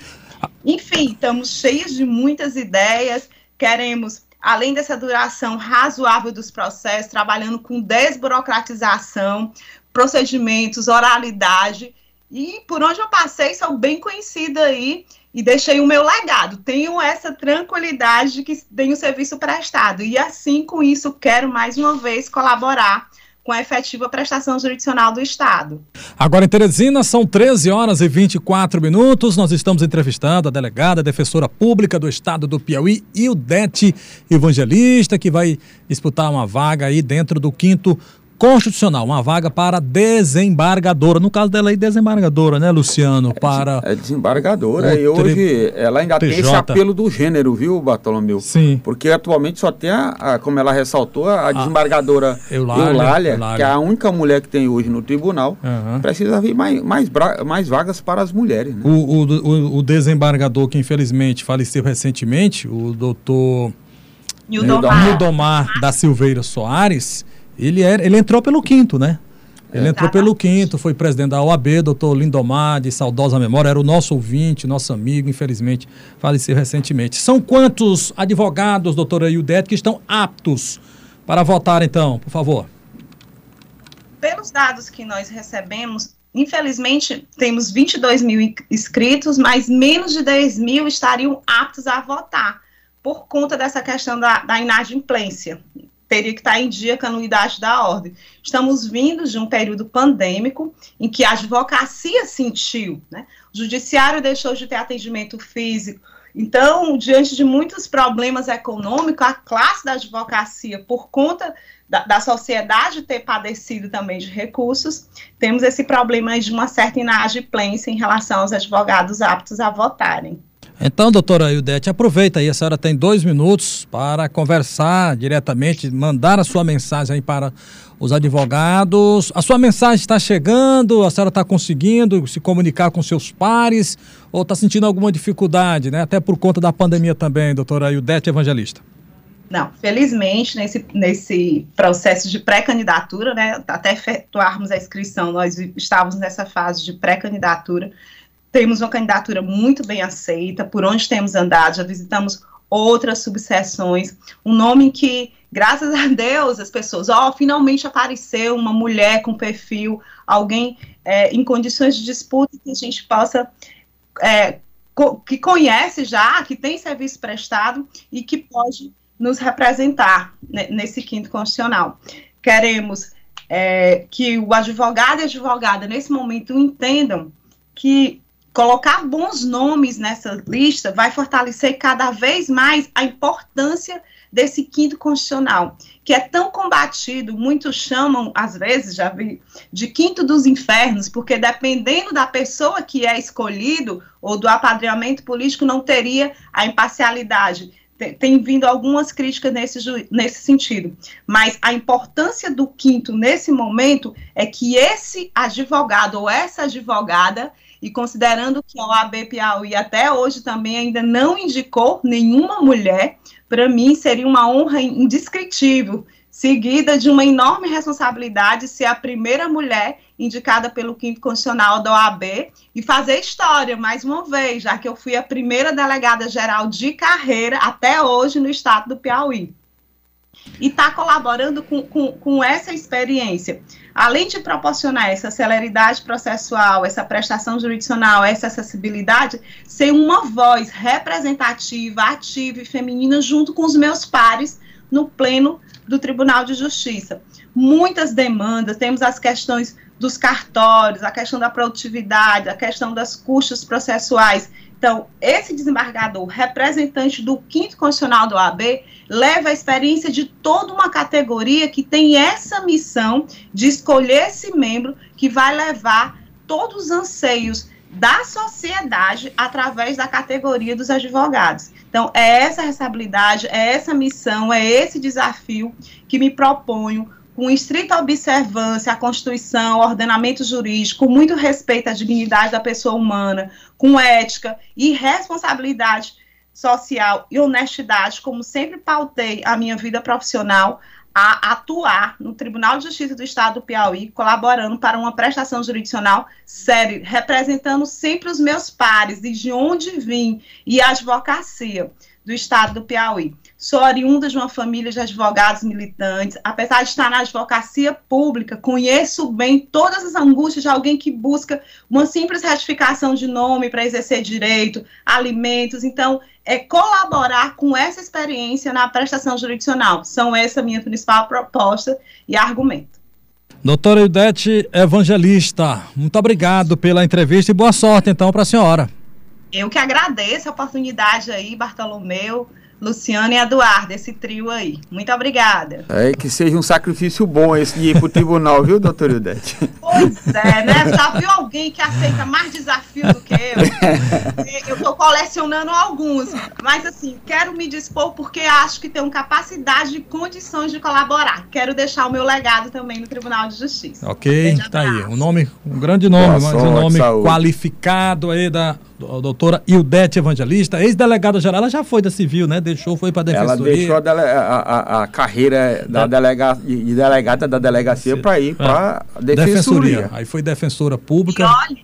Enfim, 0.66 1.12
estamos 1.12 1.50
cheios 1.50 1.94
de 1.94 2.04
muitas 2.04 2.56
ideias, 2.56 3.30
queremos, 3.58 4.26
além 4.42 4.74
dessa 4.74 4.98
duração 4.98 5.58
razoável 5.58 6.32
dos 6.32 6.50
processos, 6.50 7.12
trabalhando 7.12 7.60
com 7.60 7.80
desburocratização, 7.80 9.54
procedimentos, 9.94 10.88
oralidade, 10.88 11.94
e 12.32 12.62
por 12.68 12.84
onde 12.84 13.00
eu 13.00 13.08
passei, 13.08 13.54
sou 13.54 13.78
bem 13.78 14.00
conhecida 14.00 14.64
aí 14.64 15.06
e 15.34 15.44
deixei 15.44 15.80
o 15.80 15.86
meu 15.86 16.04
legado. 16.04 16.58
Tenho 16.58 17.00
essa 17.00 17.32
tranquilidade 17.32 18.34
de 18.34 18.44
que 18.44 18.56
tenho 18.56 18.96
serviço 18.96 19.38
prestado. 19.38 20.02
E 20.02 20.18
assim, 20.18 20.66
com 20.66 20.82
isso, 20.82 21.14
quero 21.14 21.48
mais 21.48 21.78
uma 21.78 21.96
vez 21.96 22.28
colaborar 22.28 23.10
com 23.46 23.52
a 23.52 23.62
efetiva 23.62 24.10
prestação 24.10 24.58
jurisdicional 24.58 25.14
do 25.14 25.22
Estado. 25.22 25.80
Agora 26.18 26.46
em 26.46 26.48
Teresina, 26.48 27.04
são 27.04 27.28
13 27.28 27.70
horas 27.70 28.02
e 28.02 28.08
24 28.08 28.82
minutos. 28.82 29.38
Nós 29.38 29.52
estamos 29.52 29.84
entrevistando 29.84 30.48
a 30.48 30.52
delegada, 30.52 31.02
a 31.02 31.04
defensora 31.04 31.48
pública 31.48 32.00
do 32.00 32.10
Estado 32.10 32.48
do 32.48 32.60
Piauí, 32.60 33.04
Ildete 33.14 33.94
Evangelista, 34.32 35.20
que 35.20 35.30
vai 35.30 35.60
disputar 35.88 36.32
uma 36.32 36.48
vaga 36.48 36.88
aí 36.88 37.04
dentro 37.04 37.40
do 37.40 37.52
quinto 37.52 37.96
constitucional, 38.38 39.06
uma 39.06 39.22
vaga 39.22 39.50
para 39.50 39.80
desembargadora. 39.80 41.20
No 41.20 41.32
caso 41.32 41.50
dela 41.50 41.70
aí, 41.70 41.78
desembargadora, 41.78 42.60
né, 42.60 42.72
Luciano? 42.72 43.34
Para. 43.34 43.82
É, 43.84 43.96
desembargadora. 43.96 44.94
E 44.94 45.08
hoje 45.08 45.74
ela 45.76 46.02
ainda 46.02 46.20
TJ. 46.20 46.30
tem 46.30 46.40
esse 46.40 46.56
apelo 46.56 46.94
do 46.94 47.10
gênero, 47.10 47.54
viu, 47.56 47.82
Bartolomeu? 47.82 48.40
Sim. 48.40 48.80
Porque 48.84 49.10
atualmente 49.10 49.60
só 49.60 49.72
tem, 49.72 49.90
a, 49.90 50.10
a 50.10 50.40
como 50.40 50.60
ela 50.60 50.72
ressaltou, 50.72 51.30
a, 51.30 51.50
a 51.50 51.52
desembargadora 51.52 52.40
Eulália, 52.52 52.84
Eulália, 52.92 53.32
Eulália, 53.32 53.56
que 53.56 53.62
é 53.62 53.66
a 53.66 53.80
única 53.80 54.12
mulher 54.12 54.42
que 54.42 54.50
tem 54.50 54.68
hoje 54.68 54.90
no 54.90 55.02
tribunal. 55.02 55.58
Uhum. 55.64 56.02
Precisa 56.02 56.42
vir 56.42 56.54
mais, 56.54 56.82
mais, 56.82 57.10
mais 57.46 57.68
vagas 57.68 58.02
para 58.02 58.22
as 58.22 58.32
mulheres. 58.32 58.76
Né? 58.76 58.82
O, 58.84 58.90
o, 58.90 59.24
o, 59.24 59.78
o 59.78 59.84
desembargador 59.84 60.68
que 60.68 60.78
infelizmente 60.78 61.44
faleceu 61.44 61.84
recentemente, 61.84 62.68
o 62.68 62.94
doutor. 62.94 63.72
Nildomar. 64.48 65.06
Nildomar 65.06 65.80
da 65.82 65.92
Silveira 65.92 66.44
Soares 66.44 67.26
ele, 67.58 67.82
era, 67.82 68.04
ele 68.06 68.18
entrou 68.18 68.42
pelo 68.42 68.62
quinto, 68.62 69.00
né? 69.00 69.20
Ele 69.74 69.90
entrou 69.90 70.10
pelo 70.10 70.34
quinto, 70.34 70.78
foi 70.78 70.94
presidente 70.94 71.32
da 71.32 71.42
OAB, 71.42 71.82
doutor 71.84 72.16
Lindomar, 72.16 72.80
de 72.80 72.90
saudosa 72.92 73.38
memória, 73.38 73.68
era 73.68 73.80
o 73.80 73.84
nosso 73.84 74.14
ouvinte, 74.14 74.66
nosso 74.66 74.94
amigo, 74.94 75.30
infelizmente 75.30 75.86
faleceu 76.18 76.56
recentemente. 76.56 77.18
São 77.18 77.42
quantos 77.42 78.14
advogados, 78.16 78.96
doutora 78.96 79.30
Iudete, 79.30 79.68
que 79.68 79.76
estão 79.76 80.02
aptos 80.08 80.80
para 81.26 81.44
votar, 81.44 81.84
então, 81.84 82.20
por 82.20 82.30
favor? 82.30 82.68
Pelos 84.22 84.50
dados 84.50 84.90
que 84.90 85.04
nós 85.04 85.28
recebemos, 85.28 86.16
infelizmente, 86.34 87.28
temos 87.38 87.70
22 87.70 88.22
mil 88.22 88.56
inscritos, 88.72 89.38
mas 89.38 89.68
menos 89.68 90.14
de 90.14 90.24
10 90.24 90.58
mil 90.58 90.88
estariam 90.88 91.42
aptos 91.46 91.86
a 91.86 92.00
votar, 92.00 92.62
por 93.04 93.28
conta 93.28 93.58
dessa 93.58 93.82
questão 93.82 94.18
da, 94.18 94.40
da 94.40 94.62
inadimplência 94.62 95.62
teria 96.08 96.34
que 96.34 96.40
estar 96.40 96.60
em 96.60 96.70
dia 96.70 96.98
com 96.98 97.06
a 97.06 97.10
anuidade 97.10 97.60
da 97.60 97.88
ordem. 97.88 98.16
Estamos 98.44 98.88
vindo 98.88 99.28
de 99.28 99.38
um 99.38 99.48
período 99.48 99.86
pandêmico 99.86 100.74
em 101.00 101.10
que 101.10 101.24
a 101.24 101.32
advocacia 101.32 102.26
sentiu, 102.26 103.02
né? 103.12 103.26
O 103.54 103.58
judiciário 103.58 104.22
deixou 104.22 104.54
de 104.54 104.68
ter 104.68 104.76
atendimento 104.76 105.40
físico. 105.40 106.02
Então, 106.38 106.98
diante 106.98 107.34
de 107.34 107.46
muitos 107.46 107.88
problemas 107.88 108.50
econômicos, 108.50 109.26
a 109.26 109.34
classe 109.34 109.86
da 109.86 109.94
advocacia, 109.94 110.84
por 110.84 111.08
conta 111.08 111.56
da, 111.88 112.04
da 112.04 112.20
sociedade 112.20 113.04
ter 113.04 113.22
padecido 113.22 113.90
também 113.90 114.18
de 114.20 114.28
recursos, 114.28 115.08
temos 115.40 115.64
esse 115.64 115.86
problema 115.86 116.38
de 116.38 116.52
uma 116.52 116.68
certa 116.68 117.00
inadimplência 117.00 117.90
em 117.90 117.98
relação 117.98 118.42
aos 118.42 118.52
advogados 118.52 119.22
aptos 119.22 119.62
a 119.62 119.70
votarem. 119.70 120.44
Então, 120.80 121.10
doutora 121.10 121.52
Ildete, 121.54 121.90
aproveita 121.90 122.40
aí, 122.40 122.50
a 122.50 122.54
senhora 122.54 122.78
tem 122.78 122.94
dois 122.96 123.24
minutos 123.24 123.88
para 123.90 124.28
conversar 124.28 125.16
diretamente, 125.16 125.90
mandar 125.90 126.38
a 126.38 126.44
sua 126.44 126.66
mensagem 126.66 127.16
aí 127.16 127.22
para 127.22 127.54
os 127.98 128.12
advogados. 128.12 129.32
A 129.34 129.42
sua 129.42 129.58
mensagem 129.58 130.02
está 130.02 130.20
chegando, 130.20 131.04
a 131.04 131.10
senhora 131.10 131.30
está 131.30 131.46
conseguindo 131.46 132.28
se 132.28 132.42
comunicar 132.42 132.92
com 132.92 133.02
seus 133.02 133.32
pares 133.32 133.98
ou 134.32 134.42
está 134.42 134.54
sentindo 134.54 134.86
alguma 134.86 135.12
dificuldade, 135.12 135.90
né? 135.90 136.02
Até 136.02 136.20
por 136.20 136.38
conta 136.38 136.60
da 136.60 136.74
pandemia 136.74 137.16
também, 137.16 137.56
doutora 137.56 137.92
Ildete 137.92 138.30
Evangelista. 138.30 138.82
Não, 139.50 139.72
felizmente, 139.80 140.58
nesse, 140.58 140.86
nesse 140.94 141.68
processo 141.76 142.30
de 142.30 142.40
pré-candidatura, 142.40 143.34
né, 143.34 143.64
até 143.68 143.94
efetuarmos 143.94 144.72
a 144.72 144.78
inscrição, 144.78 145.32
nós 145.32 145.58
estávamos 145.78 146.16
nessa 146.16 146.46
fase 146.46 146.84
de 146.84 146.94
pré-candidatura, 146.94 147.92
temos 148.56 148.80
uma 148.80 148.88
candidatura 148.88 149.42
muito 149.42 149.86
bem 149.86 150.02
aceita, 150.02 150.64
por 150.64 150.86
onde 150.86 151.10
temos 151.10 151.36
andado, 151.36 151.76
já 151.76 151.84
visitamos 151.84 152.42
outras 152.70 153.20
subseções, 153.20 154.16
um 154.46 154.54
nome 154.54 154.92
que, 154.92 155.34
graças 155.52 155.94
a 155.94 156.08
Deus, 156.08 156.58
as 156.58 156.70
pessoas, 156.70 157.10
ó, 157.10 157.28
oh, 157.28 157.34
finalmente 157.34 157.86
apareceu 157.86 158.56
uma 158.56 158.72
mulher 158.72 159.22
com 159.24 159.34
perfil, 159.34 160.02
alguém 160.26 160.78
é, 161.04 161.36
em 161.36 161.44
condições 161.44 161.98
de 161.98 162.06
disputa 162.06 162.58
que 162.64 162.72
a 162.72 162.74
gente 162.74 163.04
possa, 163.04 163.52
é, 164.22 164.60
co 164.94 165.18
que 165.18 165.38
conhece 165.38 166.06
já, 166.06 166.42
que 166.44 166.56
tem 166.56 166.78
serviço 166.78 167.20
prestado 167.20 167.86
e 168.10 168.24
que 168.24 168.38
pode 168.38 168.94
nos 169.20 169.38
representar 169.38 170.34
nesse 170.70 171.02
quinto 171.02 171.30
constitucional. 171.30 172.00
Queremos 172.42 173.12
é, 173.50 174.08
que 174.10 174.38
o 174.38 174.54
advogado 174.54 175.20
e 175.20 175.24
a 175.24 175.26
advogada, 175.26 175.86
nesse 175.88 176.10
momento, 176.10 176.58
entendam 176.58 177.34
que 177.76 178.24
colocar 178.56 179.06
bons 179.06 179.44
nomes 179.44 179.98
nessa 179.98 180.42
lista 180.48 180.90
vai 180.90 181.12
fortalecer 181.12 181.78
cada 181.78 182.10
vez 182.12 182.48
mais 182.48 182.90
a 182.96 183.04
importância 183.04 184.02
desse 184.32 184.64
quinto 184.64 184.98
constitucional, 184.98 185.78
que 186.06 186.14
é 186.14 186.22
tão 186.22 186.50
combatido, 186.50 187.38
muitos 187.38 187.76
chamam, 187.76 188.32
às 188.34 188.58
vezes, 188.58 188.96
já 188.96 189.10
vi, 189.10 189.42
de 189.72 189.88
quinto 189.88 190.24
dos 190.24 190.46
infernos, 190.46 191.10
porque 191.10 191.38
dependendo 191.38 192.14
da 192.14 192.26
pessoa 192.26 192.82
que 192.82 193.06
é 193.06 193.20
escolhido 193.20 194.02
ou 194.22 194.38
do 194.38 194.48
apadrinhamento 194.48 195.24
político, 195.24 195.66
não 195.66 195.82
teria 195.82 196.32
a 196.54 196.66
imparcialidade. 196.66 197.72
Tem, 197.98 198.14
tem 198.14 198.42
vindo 198.42 198.66
algumas 198.66 199.12
críticas 199.12 199.52
nesse, 199.54 200.08
nesse 200.10 200.44
sentido, 200.44 200.98
mas 201.28 201.58
a 201.62 201.74
importância 201.74 202.50
do 202.50 202.68
quinto 202.68 203.16
nesse 203.16 203.52
momento 203.52 204.16
é 204.34 204.46
que 204.46 204.76
esse 204.76 205.30
advogado 205.36 206.16
ou 206.20 206.30
essa 206.30 206.64
advogada 206.64 207.54
e 207.82 207.90
considerando 207.90 208.64
que 208.64 208.80
a 208.80 208.86
OAB 208.86 209.26
Piauí 209.30 209.76
até 209.76 210.12
hoje 210.12 210.42
também 210.42 210.78
ainda 210.78 211.02
não 211.02 211.38
indicou 211.38 212.00
nenhuma 212.04 212.62
mulher, 212.62 213.18
para 213.48 213.70
mim 213.70 213.96
seria 213.96 214.28
uma 214.28 214.50
honra 214.50 214.82
indescritível, 214.82 216.06
seguida 216.30 216.98
de 216.98 217.10
uma 217.10 217.24
enorme 217.24 217.68
responsabilidade 217.70 218.68
ser 218.68 218.86
a 218.86 218.96
primeira 218.96 219.48
mulher 219.48 220.00
indicada 220.18 220.70
pelo 220.70 220.96
quinto 220.96 221.22
constitucional 221.22 221.82
da 221.82 221.94
OAB 221.94 222.24
e 222.74 222.82
fazer 222.82 223.20
história 223.20 223.78
mais 223.78 224.04
uma 224.04 224.24
vez, 224.26 224.64
já 224.64 224.78
que 224.78 224.88
eu 224.88 224.96
fui 224.96 225.16
a 225.16 225.24
primeira 225.24 225.72
delegada 225.72 226.28
geral 226.28 226.68
de 226.68 226.94
carreira 226.94 227.58
até 227.58 228.02
hoje 228.02 228.40
no 228.40 228.50
estado 228.50 228.90
do 228.90 228.98
Piauí 228.98 229.54
e 230.60 230.68
está 230.68 230.92
colaborando 230.92 231.64
com, 231.64 231.82
com, 231.82 232.12
com, 232.14 232.44
essa 232.44 232.74
experiência. 232.74 233.62
Além 233.94 234.28
de 234.28 234.40
proporcionar 234.40 235.10
essa 235.10 235.32
celeridade 235.32 236.02
processual, 236.02 236.86
essa 236.86 237.04
prestação 237.04 237.60
jurisdicional, 237.60 238.24
essa 238.24 238.48
acessibilidade, 238.48 239.40
ser 239.66 239.92
uma 239.92 240.26
voz 240.26 240.70
representativa, 240.70 242.02
ativa 242.04 242.62
e 242.62 242.66
feminina 242.66 243.22
junto 243.22 243.54
com 243.54 243.66
os 243.66 243.76
meus 243.76 244.06
pares 244.06 244.60
no 244.92 245.08
pleno 245.08 245.60
do 245.88 246.00
Tribunal 246.00 246.46
de 246.46 246.54
Justiça. 246.54 247.22
Muitas 247.54 248.14
demandas, 248.14 248.78
temos 248.78 249.02
as 249.02 249.20
questões 249.20 249.78
dos 250.00 250.18
cartórios, 250.18 251.04
a 251.04 251.12
questão 251.12 251.40
da 251.40 251.50
produtividade, 251.50 252.50
a 252.50 252.56
questão 252.56 252.94
das 252.94 253.16
custas 253.16 253.64
processuais. 253.64 254.50
Então, 254.86 255.08
esse 255.20 255.56
desembargador, 255.56 256.28
representante 256.28 257.24
do 257.24 257.40
quinto 257.40 257.76
constitucional 257.76 258.28
do 258.28 258.36
OAB, 258.36 258.84
leva 259.10 259.50
a 259.50 259.52
experiência 259.52 260.12
de 260.12 260.26
toda 260.26 260.72
uma 260.72 260.92
categoria 260.92 261.68
que 261.68 261.82
tem 261.82 262.16
essa 262.16 262.62
missão 262.62 263.26
de 263.52 263.66
escolher 263.66 264.28
esse 264.28 264.56
membro 264.56 264.96
que 265.18 265.28
vai 265.28 265.56
levar 265.56 266.22
todos 266.46 266.86
os 266.86 266.92
anseios 266.92 267.68
da 267.90 268.24
sociedade 268.26 269.34
através 269.36 269.98
da 269.98 270.08
categoria 270.08 270.76
dos 270.76 270.92
advogados. 270.92 271.72
Então, 271.90 272.12
é 272.14 272.42
essa 272.42 272.62
responsabilidade, 272.62 273.48
é 273.48 273.74
essa 273.74 273.92
missão, 273.92 274.54
é 274.54 274.64
esse 274.64 275.00
desafio 275.00 275.74
que 276.08 276.20
me 276.20 276.30
proponho 276.30 277.10
com 277.36 277.50
estrita 277.50 278.00
observância 278.00 278.94
à 278.94 278.96
Constituição, 278.96 279.82
ao 279.82 279.90
ordenamento 279.90 280.44
jurídico, 280.44 281.06
com 281.06 281.12
muito 281.12 281.36
respeito 281.36 281.90
à 281.90 281.94
dignidade 281.94 282.54
da 282.54 282.62
pessoa 282.62 282.96
humana, 282.96 283.52
com 283.78 284.00
ética 284.00 284.58
e 284.76 284.92
responsabilidade 284.92 286.16
social 286.54 287.28
e 287.30 287.38
honestidade, 287.38 288.22
como 288.22 288.42
sempre 288.42 288.78
pautei 288.80 289.42
a 289.44 289.58
minha 289.58 289.76
vida 289.76 290.00
profissional, 290.00 290.80
a 291.14 291.52
atuar 291.52 292.16
no 292.20 292.34
Tribunal 292.34 292.78
de 292.78 292.86
Justiça 292.86 293.16
do 293.16 293.24
Estado 293.24 293.56
do 293.56 293.62
Piauí, 293.62 294.12
colaborando 294.12 294.78
para 294.78 294.98
uma 294.98 295.14
prestação 295.14 295.62
jurisdicional 295.62 296.28
séria, 296.46 297.02
representando 297.04 297.86
sempre 297.86 298.30
os 298.30 298.40
meus 298.40 298.70
pares 298.70 299.24
e 299.24 299.32
de 299.32 299.52
onde 299.52 299.92
vim 300.00 300.42
e 300.66 300.82
a 300.82 300.90
advocacia 300.90 301.92
do 302.26 302.34
Estado 302.34 302.76
do 302.76 302.82
Piauí. 302.82 303.34
Sou 303.58 303.82
oriunda 303.82 304.28
de 304.28 304.36
uma 304.36 304.50
família 304.50 304.92
de 304.92 305.00
advogados 305.00 305.64
militantes. 305.64 306.38
Apesar 306.44 306.84
de 306.84 306.90
estar 306.90 307.10
na 307.10 307.20
advocacia 307.20 307.94
pública, 307.94 308.58
conheço 308.58 309.32
bem 309.32 309.60
todas 309.60 310.04
as 310.04 310.16
angústias 310.16 310.64
de 310.64 310.70
alguém 310.70 310.98
que 310.98 311.12
busca 311.12 311.62
uma 311.90 312.06
simples 312.06 312.44
retificação 312.44 313.14
de 313.14 313.28
nome 313.28 313.70
para 313.70 313.86
exercer 313.86 314.22
direito, 314.22 314.84
alimentos. 315.06 315.84
Então, 315.84 316.20
é 316.44 316.58
colaborar 316.58 317.56
com 317.56 317.78
essa 317.78 318.02
experiência 318.02 318.74
na 318.74 318.88
prestação 318.88 319.38
jurisdicional. 319.38 320.04
São 320.04 320.36
essa 320.36 320.62
minha 320.62 320.82
principal 320.82 321.28
proposta 321.28 321.98
e 322.28 322.36
argumento. 322.36 323.00
Doutora 323.64 324.02
Ildete 324.02 324.70
Evangelista, 324.72 325.82
muito 325.96 326.20
obrigado 326.20 326.78
pela 326.78 327.04
entrevista 327.04 327.50
e 327.50 327.54
boa 327.54 327.72
sorte 327.72 328.12
então 328.12 328.32
para 328.32 328.44
a 328.44 328.46
senhora. 328.46 328.88
Eu 329.56 329.70
que 329.70 329.80
agradeço 329.80 330.50
a 330.50 330.52
oportunidade 330.52 331.32
aí, 331.32 331.56
Bartolomeu. 331.56 332.50
Luciano 332.82 333.34
e 333.34 333.38
Eduardo, 333.38 333.94
esse 333.94 334.12
trio 334.12 334.50
aí. 334.52 334.80
Muito 334.92 335.10
obrigada. 335.12 335.86
É, 335.88 336.12
que 336.12 336.30
seja 336.30 336.58
um 336.58 336.62
sacrifício 336.62 337.26
bom 337.26 337.56
esse 337.56 337.80
de 337.80 337.92
ir 337.92 338.00
pro 338.00 338.10
tribunal, 338.10 338.64
viu, 338.64 338.82
doutor 338.82 339.12
Ildete? 339.12 339.58
Pois 339.80 340.28
é, 340.28 340.66
né? 340.66 340.94
Já 340.94 341.12
viu 341.12 341.30
alguém 341.30 341.72
que 341.72 341.82
aceita 341.82 342.26
mais 342.26 342.52
desafio 342.52 343.14
do 343.14 343.22
que 343.22 343.34
eu? 343.34 344.66
Eu 344.68 344.78
tô 344.78 344.94
colecionando 344.96 345.72
alguns, 345.72 346.34
mas 346.62 346.86
assim, 346.86 347.18
quero 347.26 347.54
me 347.54 347.68
dispor 347.68 348.12
porque 348.12 348.42
acho 348.42 348.82
que 348.82 348.90
tenho 348.90 349.10
capacidade 349.10 349.96
e 349.96 350.02
condições 350.02 350.72
de 350.72 350.80
colaborar. 350.80 351.48
Quero 351.50 351.74
deixar 351.74 352.08
o 352.08 352.12
meu 352.12 352.24
legado 352.24 352.70
também 352.72 353.00
no 353.00 353.08
Tribunal 353.08 353.48
de 353.48 353.56
Justiça. 353.56 354.10
Ok, 354.10 354.58
tá 354.70 354.82
aí. 354.82 355.06
Um 355.06 355.16
nome, 355.16 355.50
um 355.66 355.80
grande 355.80 356.10
nome, 356.10 356.28
Boa 356.28 356.40
mas 356.40 356.52
sorte, 356.52 356.68
um 356.68 356.74
nome 356.74 356.98
saúde. 356.98 357.28
qualificado 357.28 358.32
aí 358.32 358.50
da 358.50 358.76
doutora 358.98 359.62
Ildete 359.68 360.20
Evangelista, 360.20 360.82
ex-delegada 360.82 361.40
geral, 361.40 361.60
ela 361.60 361.70
já 361.70 361.84
foi 361.84 362.02
da 362.02 362.10
civil, 362.10 362.48
né? 362.48 362.62
Deixou, 362.62 362.96
foi 362.96 363.12
para 363.12 363.22
a 363.22 363.26
defensoria. 363.26 363.54
Ela 363.54 363.76
deixou 363.78 363.96
a, 363.96 364.00
dele, 364.00 364.22
a, 364.22 364.42
a, 364.42 365.04
a 365.04 365.08
carreira 365.08 365.86
da, 365.90 366.08
delega, 366.08 366.54
de 366.64 366.96
delegada 366.96 367.48
da 367.48 367.60
delegacia 367.60 368.16
para 368.18 368.40
ir 368.40 368.56
para 368.56 369.06
a 369.16 369.22
defensoria. 369.22 369.46
defensoria. 369.46 370.10
Aí 370.12 370.26
foi 370.26 370.42
defensora 370.42 370.98
pública. 370.98 371.44
E 371.44 371.46
olha, 371.46 371.78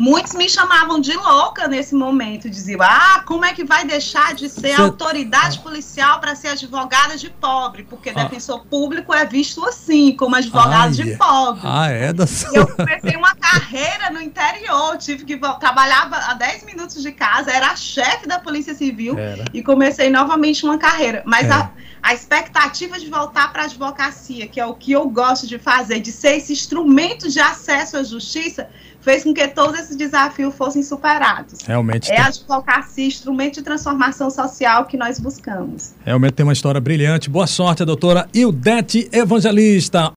Muitos 0.00 0.34
me 0.34 0.48
chamavam 0.48 1.00
de 1.00 1.12
louca 1.12 1.66
nesse 1.66 1.92
momento, 1.92 2.48
diziam: 2.48 2.80
ah, 2.82 3.22
como 3.26 3.44
é 3.44 3.52
que 3.52 3.64
vai 3.64 3.84
deixar 3.84 4.32
de 4.32 4.48
ser 4.48 4.76
Você... 4.76 4.80
autoridade 4.80 5.58
policial 5.58 6.20
para 6.20 6.36
ser 6.36 6.48
advogada 6.48 7.16
de 7.16 7.28
pobre? 7.28 7.82
Porque 7.82 8.10
ah. 8.10 8.14
defensor 8.14 8.64
público 8.66 9.12
é 9.12 9.26
visto 9.26 9.64
assim, 9.64 10.14
como 10.14 10.36
advogado 10.36 10.72
Ai, 10.72 10.90
de 10.90 11.16
pobre. 11.16 11.62
Ah, 11.64 11.90
é 11.90 12.12
da 12.12 12.28
sua... 12.28 12.56
Eu 12.56 12.66
comecei 12.68 13.16
uma 13.16 13.34
carreira 13.34 14.10
no 14.10 14.22
interior, 14.22 14.96
tive 14.98 15.24
que 15.24 15.36
trabalhava 15.36 16.16
a 16.16 16.34
10 16.34 16.64
minutos 16.64 17.02
de 17.02 17.10
casa, 17.10 17.50
era 17.50 17.74
chefe 17.74 18.28
da 18.28 18.38
Polícia 18.38 18.74
Civil 18.74 19.18
era. 19.18 19.44
e 19.52 19.62
comecei 19.64 20.10
novamente 20.10 20.64
uma 20.64 20.78
carreira. 20.78 21.24
Mas 21.26 21.48
é. 21.48 21.52
a, 21.52 21.70
a 22.00 22.14
expectativa 22.14 23.00
de 23.00 23.10
voltar 23.10 23.52
para 23.52 23.62
a 23.62 23.64
advocacia, 23.64 24.46
que 24.46 24.60
é 24.60 24.66
o 24.66 24.74
que 24.74 24.92
eu 24.92 25.08
gosto 25.08 25.44
de 25.44 25.58
fazer, 25.58 25.98
de 25.98 26.12
ser 26.12 26.36
esse 26.36 26.52
instrumento 26.52 27.28
de 27.28 27.40
acesso 27.40 27.96
à 27.96 28.04
justiça 28.04 28.68
fez 29.00 29.24
com 29.24 29.32
que 29.32 29.46
todos 29.48 29.78
esses 29.78 29.96
desafios 29.96 30.54
fossem 30.54 30.82
superados. 30.82 31.60
Realmente. 31.66 32.10
É 32.10 32.16
tem... 32.16 32.24
a 32.24 32.28
advocacia, 32.28 33.06
instrumento 33.06 33.56
de 33.56 33.62
transformação 33.62 34.30
social 34.30 34.84
que 34.86 34.96
nós 34.96 35.18
buscamos. 35.18 35.94
Realmente 36.04 36.32
tem 36.32 36.44
uma 36.44 36.52
história 36.52 36.80
brilhante. 36.80 37.30
Boa 37.30 37.46
sorte, 37.46 37.84
doutora 37.84 38.28
Ildete 38.34 39.08
Evangelista. 39.12 40.00